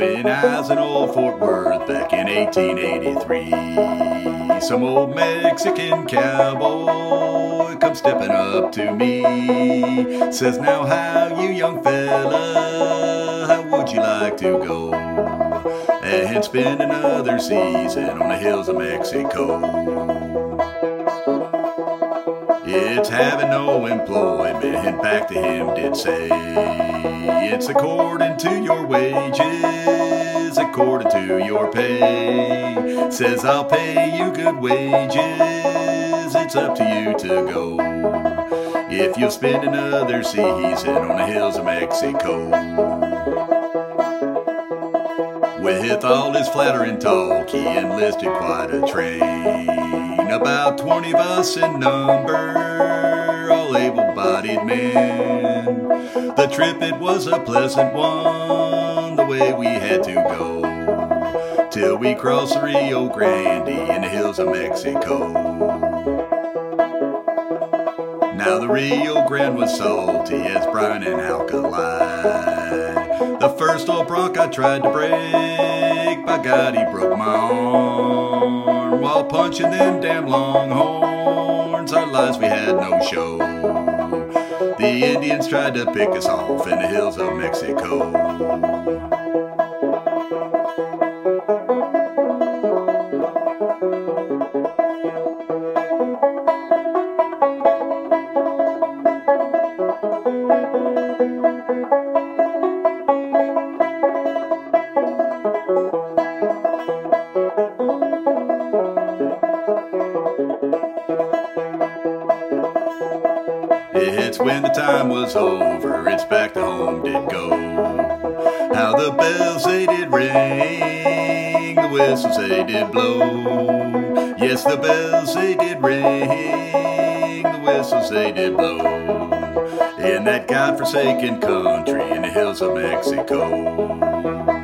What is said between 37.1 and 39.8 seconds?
to go. If you'll spend